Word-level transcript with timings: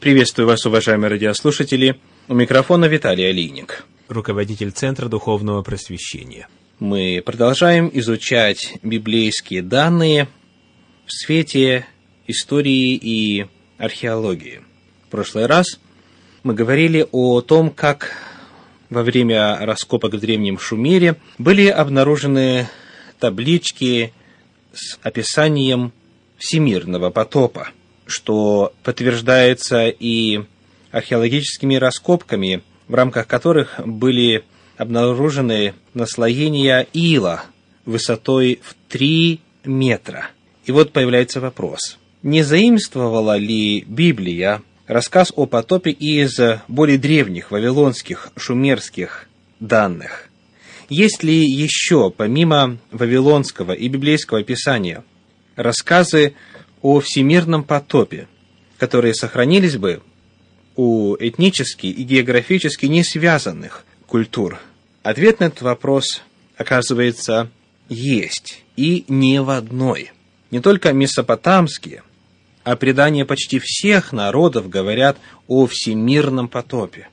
Приветствую 0.00 0.46
вас, 0.48 0.64
уважаемые 0.64 1.10
радиослушатели. 1.10 2.00
У 2.26 2.32
микрофона 2.32 2.86
Виталий 2.86 3.28
Алиник, 3.28 3.84
руководитель 4.08 4.70
Центра 4.70 5.08
Духовного 5.08 5.60
Просвещения. 5.60 6.48
Мы 6.78 7.22
продолжаем 7.22 7.90
изучать 7.92 8.78
библейские 8.82 9.60
данные 9.60 10.26
в 11.04 11.12
свете 11.12 11.86
истории 12.26 12.94
и 12.94 13.46
археологии. 13.76 14.62
В 15.06 15.10
прошлый 15.10 15.44
раз 15.44 15.78
мы 16.44 16.54
говорили 16.54 17.06
о 17.12 17.42
том, 17.42 17.68
как 17.68 18.14
во 18.88 19.02
время 19.02 19.58
раскопок 19.58 20.14
в 20.14 20.18
Древнем 20.18 20.58
Шумере 20.58 21.16
были 21.36 21.66
обнаружены 21.66 22.70
таблички 23.18 24.14
с 24.72 24.98
описанием 25.02 25.92
всемирного 26.38 27.10
потопа– 27.10 27.68
что 28.10 28.72
подтверждается 28.82 29.88
и 29.88 30.40
археологическими 30.90 31.76
раскопками, 31.76 32.62
в 32.88 32.94
рамках 32.94 33.26
которых 33.26 33.80
были 33.84 34.44
обнаружены 34.76 35.74
наслоения 35.94 36.86
ила 36.92 37.44
высотой 37.84 38.60
в 38.62 38.74
3 38.88 39.40
метра. 39.64 40.30
И 40.64 40.72
вот 40.72 40.92
появляется 40.92 41.40
вопрос. 41.40 41.98
Не 42.22 42.42
заимствовала 42.42 43.36
ли 43.36 43.82
Библия 43.82 44.62
рассказ 44.86 45.32
о 45.34 45.46
потопе 45.46 45.90
из 45.90 46.38
более 46.68 46.98
древних 46.98 47.50
вавилонских, 47.50 48.30
шумерских 48.36 49.28
данных? 49.58 50.28
Есть 50.88 51.22
ли 51.22 51.46
еще, 51.46 52.10
помимо 52.10 52.78
вавилонского 52.90 53.72
и 53.72 53.88
библейского 53.88 54.42
писания, 54.42 55.04
рассказы 55.54 56.34
о 56.82 57.00
всемирном 57.00 57.64
потопе, 57.64 58.28
которые 58.78 59.14
сохранились 59.14 59.76
бы 59.76 60.02
у 60.76 61.16
этнически 61.18 61.86
и 61.86 62.02
географически 62.02 62.86
не 62.86 63.04
связанных 63.04 63.84
культур? 64.06 64.58
Ответ 65.02 65.40
на 65.40 65.44
этот 65.44 65.62
вопрос, 65.62 66.22
оказывается, 66.56 67.50
есть, 67.88 68.62
и 68.76 69.04
не 69.08 69.40
в 69.42 69.50
одной. 69.50 70.12
Не 70.50 70.60
только 70.60 70.92
месопотамские, 70.92 72.02
а 72.64 72.76
предания 72.76 73.24
почти 73.24 73.58
всех 73.58 74.12
народов 74.12 74.68
говорят 74.68 75.18
о 75.48 75.66
всемирном 75.66 76.48
потопе. 76.48 77.08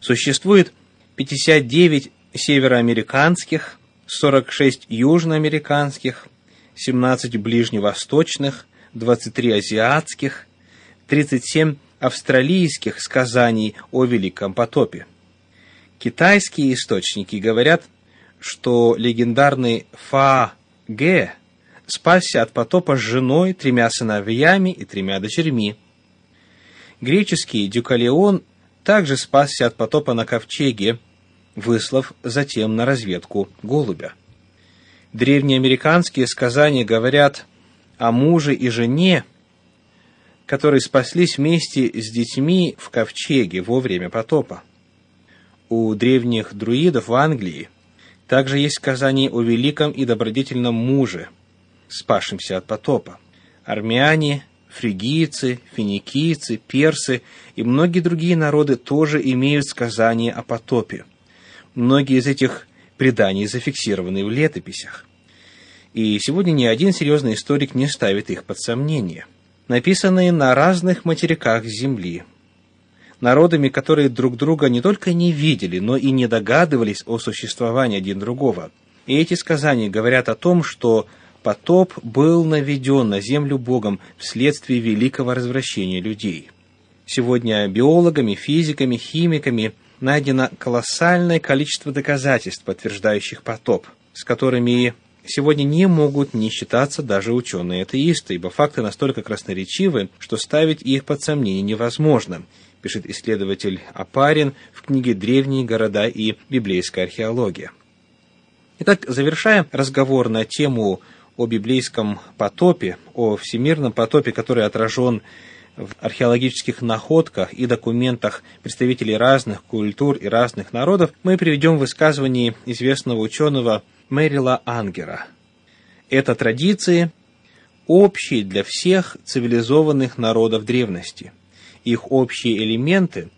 Существует 0.00 0.72
59 1.16 2.10
североамериканских, 2.34 3.78
46 4.06 4.86
южноамериканских, 4.88 6.26
17 6.74 7.36
ближневосточных, 7.36 8.66
23 8.94 9.52
азиатских, 9.52 10.46
37 11.06 11.76
австралийских 12.00 13.00
сказаний 13.00 13.76
о 13.90 14.04
Великом 14.04 14.54
потопе. 14.54 15.06
Китайские 15.98 16.74
источники 16.74 17.36
говорят, 17.36 17.84
что 18.40 18.94
легендарный 18.96 19.86
Фа 19.92 20.54
Ге 20.88 21.34
спасся 21.86 22.42
от 22.42 22.52
потопа 22.52 22.96
с 22.96 23.00
женой, 23.00 23.52
тремя 23.52 23.90
сыновьями 23.90 24.70
и 24.70 24.84
тремя 24.84 25.20
дочерьми. 25.20 25.76
Греческий 27.00 27.68
Дюкалеон 27.68 28.42
также 28.82 29.16
спасся 29.16 29.66
от 29.66 29.76
потопа 29.76 30.14
на 30.14 30.24
ковчеге, 30.24 30.98
выслав 31.54 32.14
затем 32.22 32.76
на 32.76 32.86
разведку 32.86 33.48
голубя. 33.62 34.14
Древнеамериканские 35.12 36.26
сказания 36.26 36.84
говорят 36.84 37.46
о 38.00 38.12
муже 38.12 38.54
и 38.54 38.70
жене, 38.70 39.24
которые 40.46 40.80
спаслись 40.80 41.36
вместе 41.36 41.86
с 41.86 42.10
детьми 42.10 42.74
в 42.78 42.88
ковчеге 42.88 43.60
во 43.60 43.78
время 43.78 44.08
потопа. 44.08 44.62
У 45.68 45.94
древних 45.94 46.54
друидов 46.54 47.08
в 47.08 47.14
Англии 47.14 47.68
также 48.26 48.58
есть 48.58 48.76
сказание 48.76 49.30
о 49.30 49.42
великом 49.42 49.92
и 49.92 50.06
добродетельном 50.06 50.74
муже, 50.74 51.28
спасшемся 51.88 52.56
от 52.56 52.64
потопа. 52.64 53.20
Армяне, 53.64 54.46
фригийцы, 54.70 55.60
финикийцы, 55.76 56.56
персы 56.56 57.20
и 57.54 57.62
многие 57.62 58.00
другие 58.00 58.34
народы 58.34 58.76
тоже 58.76 59.20
имеют 59.22 59.66
сказания 59.66 60.32
о 60.32 60.42
потопе. 60.42 61.04
Многие 61.74 62.16
из 62.16 62.26
этих 62.26 62.66
преданий 62.96 63.46
зафиксированы 63.46 64.24
в 64.24 64.30
летописях. 64.30 65.04
И 65.92 66.18
сегодня 66.20 66.52
ни 66.52 66.66
один 66.66 66.92
серьезный 66.92 67.34
историк 67.34 67.74
не 67.74 67.88
ставит 67.88 68.30
их 68.30 68.44
под 68.44 68.60
сомнение. 68.60 69.26
Написанные 69.66 70.30
на 70.30 70.54
разных 70.54 71.04
материках 71.04 71.64
Земли, 71.64 72.22
народами, 73.20 73.68
которые 73.68 74.08
друг 74.08 74.36
друга 74.36 74.68
не 74.68 74.80
только 74.80 75.12
не 75.12 75.32
видели, 75.32 75.78
но 75.78 75.96
и 75.96 76.10
не 76.10 76.26
догадывались 76.26 77.02
о 77.06 77.18
существовании 77.18 77.98
один 77.98 78.18
другого. 78.18 78.70
И 79.06 79.16
эти 79.16 79.34
сказания 79.34 79.88
говорят 79.88 80.28
о 80.28 80.34
том, 80.34 80.62
что 80.62 81.06
потоп 81.42 81.94
был 82.02 82.44
наведен 82.44 83.08
на 83.08 83.20
землю 83.20 83.58
Богом 83.58 83.98
вследствие 84.16 84.80
великого 84.80 85.34
развращения 85.34 86.00
людей. 86.00 86.50
Сегодня 87.06 87.66
биологами, 87.66 88.34
физиками, 88.34 88.96
химиками 88.96 89.72
найдено 90.00 90.50
колоссальное 90.58 91.40
количество 91.40 91.92
доказательств, 91.92 92.62
подтверждающих 92.64 93.42
потоп, 93.42 93.86
с 94.12 94.22
которыми 94.22 94.94
сегодня 95.24 95.64
не 95.64 95.86
могут 95.86 96.34
не 96.34 96.50
считаться 96.50 97.02
даже 97.02 97.32
ученые-атеисты, 97.32 98.34
ибо 98.34 98.50
факты 98.50 98.82
настолько 98.82 99.22
красноречивы, 99.22 100.08
что 100.18 100.36
ставить 100.36 100.82
их 100.82 101.04
под 101.04 101.22
сомнение 101.22 101.62
невозможно, 101.62 102.42
пишет 102.82 103.06
исследователь 103.06 103.80
Апарин 103.94 104.54
в 104.72 104.82
книге 104.82 105.14
«Древние 105.14 105.64
города 105.64 106.06
и 106.06 106.36
библейская 106.48 107.02
археология». 107.02 107.70
Итак, 108.78 109.04
завершая 109.06 109.66
разговор 109.72 110.28
на 110.30 110.44
тему 110.44 111.00
о 111.36 111.46
библейском 111.46 112.18
потопе, 112.38 112.96
о 113.14 113.36
всемирном 113.36 113.92
потопе, 113.92 114.32
который 114.32 114.64
отражен 114.64 115.22
в 115.76 115.90
археологических 116.00 116.82
находках 116.82 117.52
и 117.52 117.66
документах 117.66 118.42
представителей 118.62 119.16
разных 119.16 119.62
культур 119.62 120.16
и 120.16 120.28
разных 120.28 120.72
народов, 120.72 121.12
мы 121.22 121.36
приведем 121.36 121.78
высказывание 121.78 122.54
известного 122.66 123.20
ученого 123.20 123.82
Мэрила 124.10 124.60
Ангера. 124.64 125.26
Это 126.08 126.34
традиции, 126.34 127.12
общие 127.86 128.42
для 128.44 128.64
всех 128.64 129.16
цивилизованных 129.24 130.18
народов 130.18 130.64
древности. 130.64 131.32
Их 131.84 132.10
общие 132.10 132.58
элементы 132.58 133.28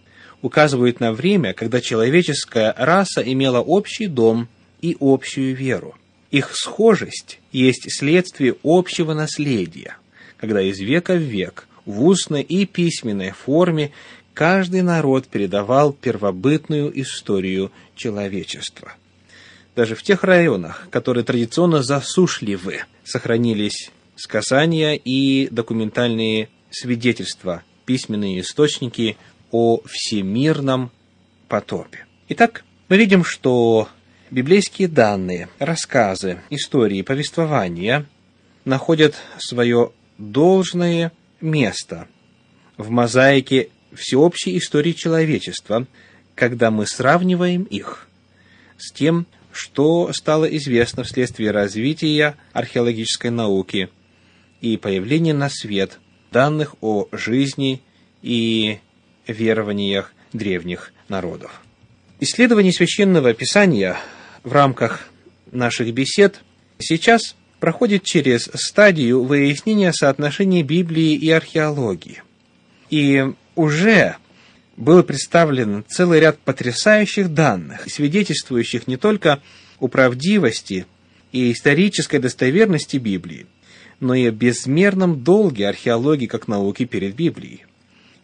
указывают 0.41 0.99
на 0.99 1.13
время, 1.13 1.53
когда 1.53 1.83
человеческая 1.83 2.75
раса 2.77 3.21
имела 3.21 3.61
общий 3.61 4.07
дом 4.07 4.49
и 4.81 4.97
общую 4.99 5.55
веру. 5.55 5.95
Их 6.31 6.53
схожесть 6.55 7.39
есть 7.53 7.93
следствие 7.93 8.57
общего 8.65 9.13
наследия, 9.13 9.99
когда 10.39 10.63
из 10.63 10.81
века 10.81 11.15
в 11.15 11.21
век 11.21 11.69
в 11.85 12.03
устной 12.03 12.43
и 12.43 12.65
письменной 12.65 13.33
форме 13.33 13.93
каждый 14.33 14.81
народ 14.81 15.27
передавал 15.27 15.93
первобытную 15.93 16.99
историю 16.99 17.71
человечества– 17.95 18.95
даже 19.75 19.95
в 19.95 20.03
тех 20.03 20.25
районах, 20.25 20.89
которые 20.91 21.25
традиционно 21.25 21.83
засушливы, 21.83 22.85
сохранились 23.05 23.91
сказания 24.17 24.95
и 24.95 25.49
документальные 25.51 26.49
свидетельства, 26.71 27.63
письменные 27.87 28.41
источники 28.41 29.17
о 29.51 29.81
всемирном 29.87 30.91
потопе. 31.49 32.07
Итак, 32.29 32.65
мы 32.89 32.97
видим, 32.97 33.25
что 33.25 33.89
библейские 34.31 34.89
данные, 34.89 35.49
рассказы, 35.59 36.41
истории, 36.51 37.03
повествования 37.03 38.07
находят 38.65 39.17
свое 39.39 39.93
должное 40.19 41.13
место 41.41 42.07
в 42.77 42.91
мозаике 42.91 43.71
всеобщей 43.93 44.57
истории 44.57 44.93
человечества, 44.93 45.87
когда 46.35 46.71
мы 46.71 46.87
сравниваем 46.87 47.65
их 47.65 48.09
с 48.79 48.93
тем, 48.93 49.27
что 49.53 50.13
стало 50.13 50.45
известно 50.57 51.05
вследствие 51.05 51.51
развития 51.51 52.37
археологической 52.53 53.31
науки 53.31 53.89
и 54.61 54.77
появления 54.77 55.35
на 55.35 55.49
свет 55.49 55.99
данных 56.31 56.77
о 56.81 57.09
жизни 57.13 57.83
и 58.23 58.79
верованиях 59.27 60.13
древних 60.33 60.93
народов. 61.09 61.63
Исследование 62.21 62.73
священного 62.73 63.35
писания 63.35 63.99
в 64.45 64.53
рамках 64.53 65.09
наших 65.51 65.93
бесед 65.93 66.41
сейчас 66.79 67.37
проходит 67.61 68.05
через 68.05 68.49
стадию 68.55 69.23
выяснения 69.23 69.93
соотношения 69.93 70.63
Библии 70.63 71.15
и 71.15 71.31
археологии. 71.31 72.23
И 72.91 73.25
уже 73.55 74.17
был 74.77 75.03
представлен 75.03 75.85
целый 75.89 76.21
ряд 76.21 76.39
потрясающих 76.39 77.33
данных, 77.33 77.91
свидетельствующих 77.91 78.87
не 78.87 78.97
только 78.97 79.43
о 79.79 79.89
правдивости 79.89 80.87
и 81.33 81.53
исторической 81.53 82.19
достоверности 82.19 82.97
Библии, 82.97 83.47
но 84.01 84.15
и 84.15 84.27
о 84.27 84.31
безмерном 84.31 85.23
долге 85.23 85.69
археологии 85.69 86.27
как 86.27 86.49
науки 86.49 86.85
перед 86.85 87.15
Библией. 87.15 87.65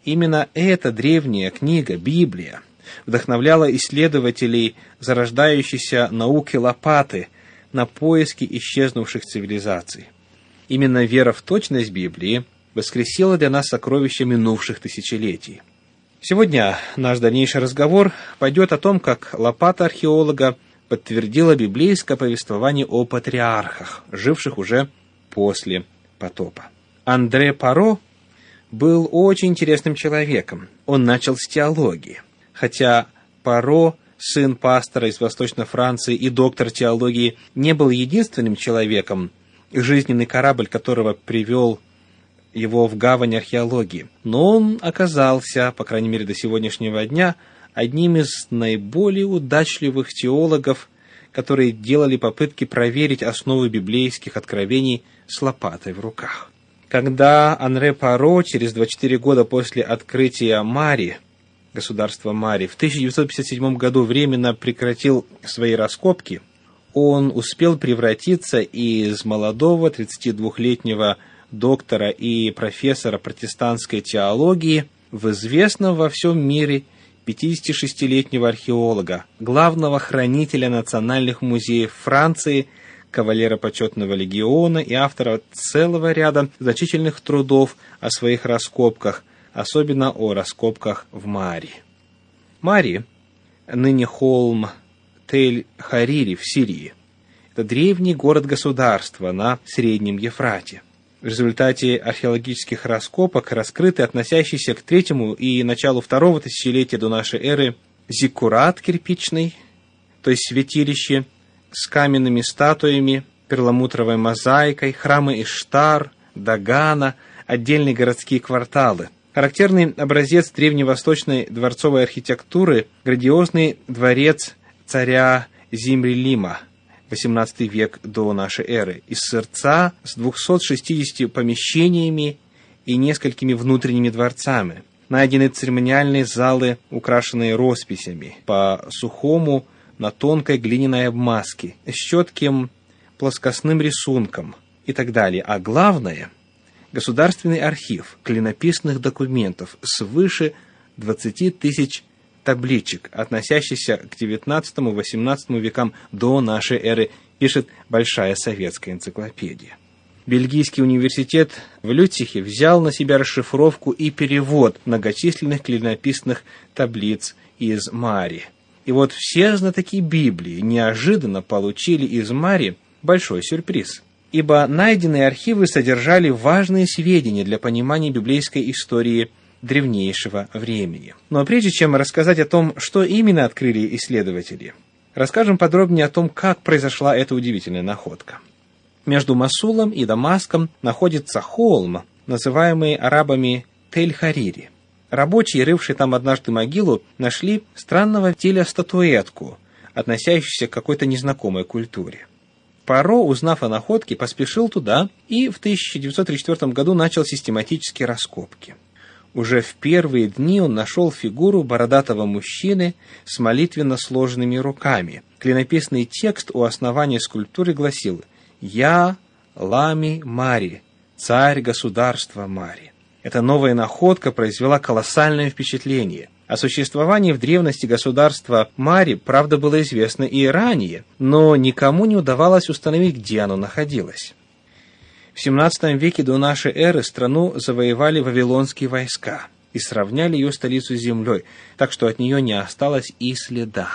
Именно 0.04 0.48
эта 0.54 0.90
древняя 0.90 1.50
книга, 1.50 1.96
Библия, 1.96 2.62
вдохновляла 3.06 3.74
исследователей 3.76 4.74
зарождающейся 5.00 6.08
науки 6.10 6.56
лопаты 6.56 7.28
на 7.72 7.84
поиски 7.84 8.46
исчезнувших 8.50 9.22
цивилизаций. 9.24 10.06
Именно 10.68 11.04
вера 11.04 11.32
в 11.32 11.42
точность 11.42 11.90
Библии 11.90 12.44
воскресила 12.74 13.36
для 13.36 13.50
нас 13.50 13.66
сокровища 13.66 14.24
минувших 14.24 14.80
тысячелетий. 14.80 15.60
Сегодня 16.20 16.76
наш 16.96 17.20
дальнейший 17.20 17.60
разговор 17.60 18.12
пойдет 18.40 18.72
о 18.72 18.78
том, 18.78 18.98
как 18.98 19.30
лопата 19.38 19.84
археолога 19.84 20.56
подтвердила 20.88 21.54
библейское 21.54 22.16
повествование 22.16 22.86
о 22.86 23.04
патриархах, 23.04 24.02
живших 24.10 24.58
уже 24.58 24.88
после 25.30 25.84
потопа. 26.18 26.70
Андре 27.04 27.52
Паро 27.52 27.98
был 28.72 29.08
очень 29.12 29.48
интересным 29.48 29.94
человеком. 29.94 30.68
Он 30.86 31.04
начал 31.04 31.36
с 31.36 31.46
теологии. 31.46 32.20
Хотя 32.52 33.06
Паро, 33.44 33.94
сын 34.18 34.56
пастора 34.56 35.08
из 35.08 35.20
Восточной 35.20 35.66
Франции 35.66 36.16
и 36.16 36.30
доктор 36.30 36.72
теологии, 36.72 37.38
не 37.54 37.74
был 37.74 37.90
единственным 37.90 38.56
человеком, 38.56 39.30
жизненный 39.72 40.26
корабль 40.26 40.66
которого 40.66 41.12
привел 41.12 41.78
его 42.52 42.86
в 42.86 42.96
гавань 42.96 43.36
археологии. 43.36 44.08
Но 44.24 44.56
он 44.56 44.78
оказался, 44.80 45.72
по 45.76 45.84
крайней 45.84 46.08
мере 46.08 46.24
до 46.24 46.34
сегодняшнего 46.34 47.06
дня, 47.06 47.36
одним 47.74 48.16
из 48.16 48.48
наиболее 48.50 49.26
удачливых 49.26 50.12
теологов, 50.12 50.88
которые 51.32 51.72
делали 51.72 52.16
попытки 52.16 52.64
проверить 52.64 53.22
основы 53.22 53.68
библейских 53.68 54.36
откровений 54.36 55.04
с 55.26 55.40
лопатой 55.42 55.92
в 55.92 56.00
руках. 56.00 56.50
Когда 56.88 57.56
Анре 57.58 57.92
Паро 57.92 58.42
через 58.42 58.72
24 58.72 59.18
года 59.18 59.44
после 59.44 59.82
открытия 59.82 60.62
Мари, 60.62 61.18
государства 61.74 62.32
Мари, 62.32 62.66
в 62.66 62.74
1957 62.74 63.76
году 63.76 64.04
временно 64.04 64.54
прекратил 64.54 65.26
свои 65.44 65.74
раскопки, 65.74 66.40
он 66.94 67.30
успел 67.34 67.76
превратиться 67.76 68.60
из 68.60 69.24
молодого 69.26 69.90
32-летнего 69.90 71.18
доктора 71.50 72.10
и 72.10 72.50
профессора 72.50 73.18
протестантской 73.18 74.00
теологии 74.00 74.84
в 75.10 75.30
известного 75.30 75.94
во 75.94 76.08
всем 76.08 76.38
мире 76.40 76.84
56-летнего 77.26 78.48
археолога, 78.48 79.24
главного 79.40 79.98
хранителя 79.98 80.68
национальных 80.68 81.42
музеев 81.42 81.92
Франции– 81.92 82.68
кавалера 83.10 83.56
почетного 83.56 84.14
легиона 84.14 84.78
и 84.78 84.94
автора 84.94 85.40
целого 85.52 86.12
ряда 86.12 86.48
значительных 86.58 87.20
трудов 87.20 87.76
о 88.00 88.10
своих 88.10 88.44
раскопках, 88.44 89.24
особенно 89.52 90.10
о 90.10 90.34
раскопках 90.34 91.06
в 91.12 91.26
Мари. 91.26 91.70
Мари, 92.60 93.04
ныне 93.66 94.06
холм 94.06 94.68
Тель-Харири 95.26 96.34
в 96.34 96.44
Сирии, 96.44 96.94
это 97.52 97.64
древний 97.64 98.14
город-государство 98.14 99.32
на 99.32 99.58
Среднем 99.64 100.16
Ефрате. 100.18 100.82
В 101.20 101.26
результате 101.26 101.96
археологических 101.96 102.86
раскопок 102.86 103.50
раскрыты 103.52 104.02
относящиеся 104.02 104.74
к 104.74 104.82
третьему 104.82 105.32
и 105.32 105.62
началу 105.62 106.00
второго 106.00 106.40
тысячелетия 106.40 106.98
до 106.98 107.08
нашей 107.08 107.40
эры 107.40 107.74
зиккурат 108.08 108.80
кирпичный, 108.80 109.56
то 110.22 110.30
есть 110.30 110.48
святилище– 110.48 111.24
с 111.72 111.86
каменными 111.86 112.40
статуями, 112.40 113.24
перламутровой 113.48 114.16
мозаикой, 114.16 114.92
храмы 114.92 115.42
Иштар, 115.42 116.10
Дагана, 116.34 117.14
отдельные 117.46 117.94
городские 117.94 118.40
кварталы. 118.40 119.08
Характерный 119.34 119.94
образец 119.96 120.50
древневосточной 120.50 121.46
дворцовой 121.46 122.02
архитектуры– 122.02 122.86
грандиозный 123.04 123.78
дворец 123.86 124.56
царя 124.86 125.46
Зимрилима, 125.70 126.60
XVIII 127.10 127.68
век 127.68 128.00
до 128.02 128.32
нашей 128.32 128.66
эры, 128.66 129.02
из 129.06 129.20
сердца 129.20 129.92
с 130.04 130.14
260 130.16 131.32
помещениями 131.32 132.38
и 132.86 132.96
несколькими 132.96 133.52
внутренними 133.52 134.10
дворцами. 134.10 134.82
Найдены 135.08 135.48
церемониальные 135.48 136.26
залы, 136.26 136.78
украшенные 136.90 137.56
росписями 137.56 138.36
по 138.44 138.86
сухому 138.90 139.66
на 139.96 140.10
тонкой 140.10 140.58
глиняной 140.58 141.08
обмазке, 141.08 141.74
с 141.86 141.94
четким 141.94 142.70
плоскостным 143.16 143.80
рисунком 143.80 144.54
и 144.86 144.92
так 144.92 145.12
далее. 145.12 145.42
А 145.42 145.58
главное– 145.58 146.30
государственный 146.92 147.60
архив 147.60 148.18
клинописных 148.22 149.00
документов 149.00 149.76
свыше 149.82 150.52
20 150.96 151.58
тысяч 151.58 152.04
табличек, 152.48 153.10
относящихся 153.12 153.98
к 153.98 154.14
XIX-XVIII 154.18 155.60
векам 155.60 155.92
до 156.12 156.40
нашей 156.40 156.78
эры, 156.78 157.10
пишет 157.38 157.68
Большая 157.90 158.34
советская 158.36 158.94
энциклопедия. 158.94 159.76
Бельгийский 160.24 160.82
университет 160.82 161.50
в 161.82 161.92
Лютихе 161.92 162.40
взял 162.40 162.80
на 162.80 162.90
себя 162.90 163.18
расшифровку 163.18 163.90
и 163.90 164.10
перевод 164.10 164.80
многочисленных 164.86 165.60
клинописных 165.60 166.42
таблиц 166.74 167.36
из 167.58 167.92
Мари– 167.92 168.46
и 168.88 168.92
вот 168.92 169.12
все 169.12 169.54
знатоки 169.58 170.00
Библии 170.00 170.60
неожиданно 170.60 171.42
получили 171.42 172.06
из 172.06 172.30
Мари 172.30 172.78
большой 173.02 173.42
сюрприз. 173.42 174.02
Ибо 174.32 174.66
найденные 174.66 175.26
архивы 175.26 175.66
содержали 175.66 176.30
важные 176.30 176.86
сведения 176.86 177.44
для 177.44 177.58
понимания 177.58 178.10
библейской 178.10 178.70
истории 178.70 179.28
древнейшего 179.62 180.48
времени. 180.52 181.14
Но 181.30 181.44
прежде 181.44 181.70
чем 181.70 181.96
рассказать 181.96 182.38
о 182.38 182.44
том, 182.44 182.74
что 182.76 183.02
именно 183.02 183.44
открыли 183.44 183.94
исследователи, 183.96 184.74
расскажем 185.14 185.58
подробнее 185.58 186.06
о 186.06 186.10
том, 186.10 186.28
как 186.28 186.62
произошла 186.62 187.16
эта 187.16 187.34
удивительная 187.34 187.82
находка. 187.82 188.38
Между 189.06 189.34
Масулом 189.34 189.90
и 189.90 190.04
Дамаском 190.04 190.68
находится 190.82 191.40
холм, 191.40 192.02
называемый 192.26 192.94
арабами 192.94 193.66
Тель-Харири– 193.90 194.68
Рабочие, 195.10 195.64
рывшие 195.64 195.96
там 195.96 196.14
однажды 196.14 196.52
могилу, 196.52 197.02
нашли 197.16 197.64
странного 197.74 198.34
теля 198.34 198.64
статуэтку, 198.64 199.58
относящуюся 199.94 200.66
к 200.66 200.70
какой-то 200.70 201.06
незнакомой 201.06 201.64
культуре. 201.64 202.26
Паро, 202.84 203.16
узнав 203.16 203.62
о 203.62 203.68
находке, 203.68 204.16
поспешил 204.16 204.68
туда 204.68 205.08
и 205.28 205.48
в 205.48 205.58
1934 205.58 206.72
году 206.72 206.94
начал 206.94 207.24
систематические 207.24 208.06
раскопки. 208.06 208.74
Уже 209.38 209.60
в 209.60 209.74
первые 209.76 210.26
дни 210.26 210.60
он 210.60 210.74
нашел 210.74 211.12
фигуру 211.12 211.62
бородатого 211.62 212.26
мужчины 212.26 212.96
с 213.24 213.38
молитвенно 213.38 213.96
сложенными 213.96 214.56
руками. 214.56 215.22
Клинописный 215.38 216.06
текст 216.06 216.50
у 216.52 216.64
основания 216.64 217.20
скульптуры 217.20 217.72
гласил 217.72 218.24
«Я 218.60 219.16
Лами 219.54 220.20
Мари, 220.24 220.82
царь 221.16 221.60
государства 221.60 222.48
Мари». 222.48 222.92
Эта 223.22 223.40
новая 223.40 223.74
находка 223.74 224.32
произвела 224.32 224.80
колоссальное 224.80 225.50
впечатление. 225.50 226.30
О 226.48 226.56
существовании 226.56 227.30
в 227.30 227.38
древности 227.38 227.86
государства 227.86 228.70
Мари, 228.76 229.14
правда, 229.14 229.56
было 229.56 229.80
известно 229.82 230.24
и 230.24 230.46
ранее, 230.46 231.04
но 231.20 231.54
никому 231.54 232.06
не 232.06 232.16
удавалось 232.16 232.68
установить, 232.68 233.18
где 233.18 233.42
оно 233.42 233.54
находилось. 233.54 234.34
В 235.38 235.46
XVII 235.46 235.96
веке 235.96 236.24
до 236.24 236.36
нашей 236.36 236.72
эры 236.72 237.04
страну 237.04 237.52
завоевали 237.54 238.18
вавилонские 238.18 238.88
войска 238.88 239.46
и 239.72 239.78
сравняли 239.78 240.34
ее 240.34 240.52
столицу 240.52 240.96
с 240.96 241.00
землей, 241.00 241.44
так 241.76 241.92
что 241.92 242.08
от 242.08 242.18
нее 242.18 242.42
не 242.42 242.54
осталось 242.58 243.12
и 243.20 243.36
следа. 243.36 243.88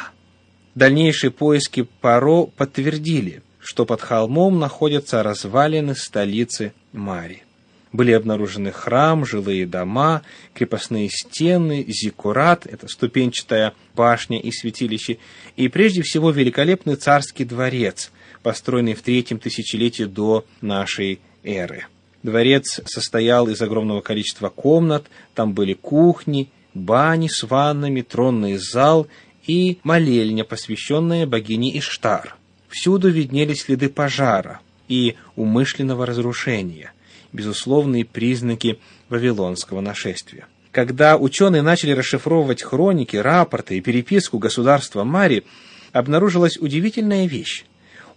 Дальнейшие 0.74 1.32
поиски 1.32 1.86
Паро 2.00 2.44
подтвердили, 2.44 3.44
что 3.60 3.86
под 3.86 4.00
холмом 4.00 4.58
находятся 4.58 5.22
развалины 5.22 5.96
столицы 5.96 6.72
Мари. 6.94 7.44
Были 7.92 8.14
обнаружены 8.14 8.72
храм, 8.72 9.26
жилые 9.26 9.68
дома, 9.68 10.22
крепостные 10.54 11.10
стены, 11.10 11.86
зиккурат, 11.90 12.66
это 12.68 12.88
ступенчатая 12.88 13.74
башня 13.96 14.40
и 14.40 14.50
святилище, 14.50 15.18
и 15.58 15.68
прежде 15.68 16.04
всего 16.04 16.32
великолепный 16.32 16.96
царский 16.96 17.44
дворец, 17.44 18.14
построенный 18.44 18.94
в 18.94 19.02
третьем 19.02 19.40
тысячелетии 19.40 20.06
до 20.06 20.46
нашей 20.62 21.20
эры. 21.44 21.88
Дворец 22.24 22.80
состоял 22.86 23.50
из 23.50 23.62
огромного 23.62 24.02
количества 24.02 24.50
комнат, 24.50 25.06
там 25.36 25.54
были 25.54 25.74
кухни, 25.74 26.50
бани 26.74 27.28
с 27.28 27.44
ваннами, 27.44 28.02
тронный 28.02 28.58
зал 28.58 29.08
и 29.46 29.80
молельня, 29.84 30.44
посвященная 30.46 31.28
богине 31.28 31.78
Иштар. 31.78 32.36
Всюду 32.70 33.10
виднелись 33.10 33.64
следы 33.64 33.90
пожара 33.90 34.62
и 34.88 35.16
умышленного 35.36 36.06
разрушения– 36.06 36.94
безусловные 37.34 38.06
признаки 38.06 38.80
вавилонского 39.10 39.82
нашествия. 39.82 40.46
Когда 40.72 41.18
ученые 41.18 41.62
начали 41.62 41.92
расшифровывать 41.92 42.64
хроники, 42.64 43.18
рапорты 43.18 43.78
и 43.78 43.82
переписку 43.82 44.40
государства 44.40 45.04
Мари, 45.04 45.44
обнаружилась 45.92 46.58
удивительная 46.58 47.28
вещь. 47.28 47.66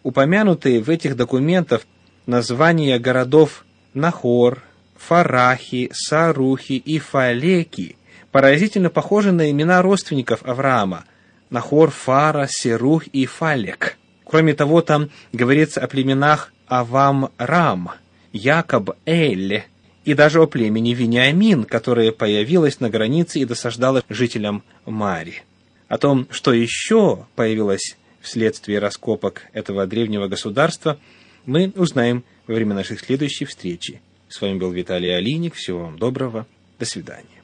Упомянутые 0.03 0.81
в 0.81 0.89
этих 0.89 1.17
документах 1.17 1.83
названия 2.27 2.99
городов 2.99 3.65
Нахор, 3.95 4.63
Фарахи, 4.97 5.91
Сарухи 5.93 6.75
и 6.75 6.99
Фалеки 6.99 7.97
поразительно 8.33 8.91
похожи 8.91 9.33
на 9.33 9.51
имена 9.51 9.81
родственников 9.83 10.41
Авраама– 10.45 11.05
Нахор, 11.51 11.91
Фара, 11.91 12.49
Серух 12.51 13.07
и 13.09 13.27
Фалек. 13.27 13.97
Кроме 14.25 14.55
того, 14.55 14.83
там 14.83 15.11
говорится 15.33 15.81
о 15.81 15.87
племенах 15.87 16.53
Авам-Рам, 16.69 17.91
Якоб, 18.33 18.91
Эль 19.05 19.65
и 20.05 20.15
даже 20.15 20.43
о 20.43 20.47
племени 20.47 20.95
Вениамин, 20.95 21.65
которое 21.65 22.13
появилось 22.13 22.81
на 22.81 22.91
границе 22.91 23.39
и 23.39 23.45
досаждало 23.45 24.03
жителям 24.09 24.65
Мари. 24.85 25.45
О 25.89 25.99
том, 25.99 26.27
что 26.31 26.53
еще 26.53 27.27
появилось 27.37 27.97
вследствие 28.21 28.81
раскопок 28.81 29.43
этого 29.53 29.87
древнего 29.87 30.27
государства, 30.27 30.99
мы 31.47 31.73
узнаем 31.77 32.25
во 32.47 32.55
время 32.55 32.75
нашей 32.75 32.99
следующей 32.99 33.45
встречи. 33.45 34.01
С 34.29 34.41
вами 34.41 34.59
был 34.59 34.73
Виталий 34.73 35.17
Алиник. 35.17 35.55
Всего 35.55 35.85
вам 35.85 35.99
доброго. 35.99 36.47
До 36.79 36.85
свидания. 36.85 37.36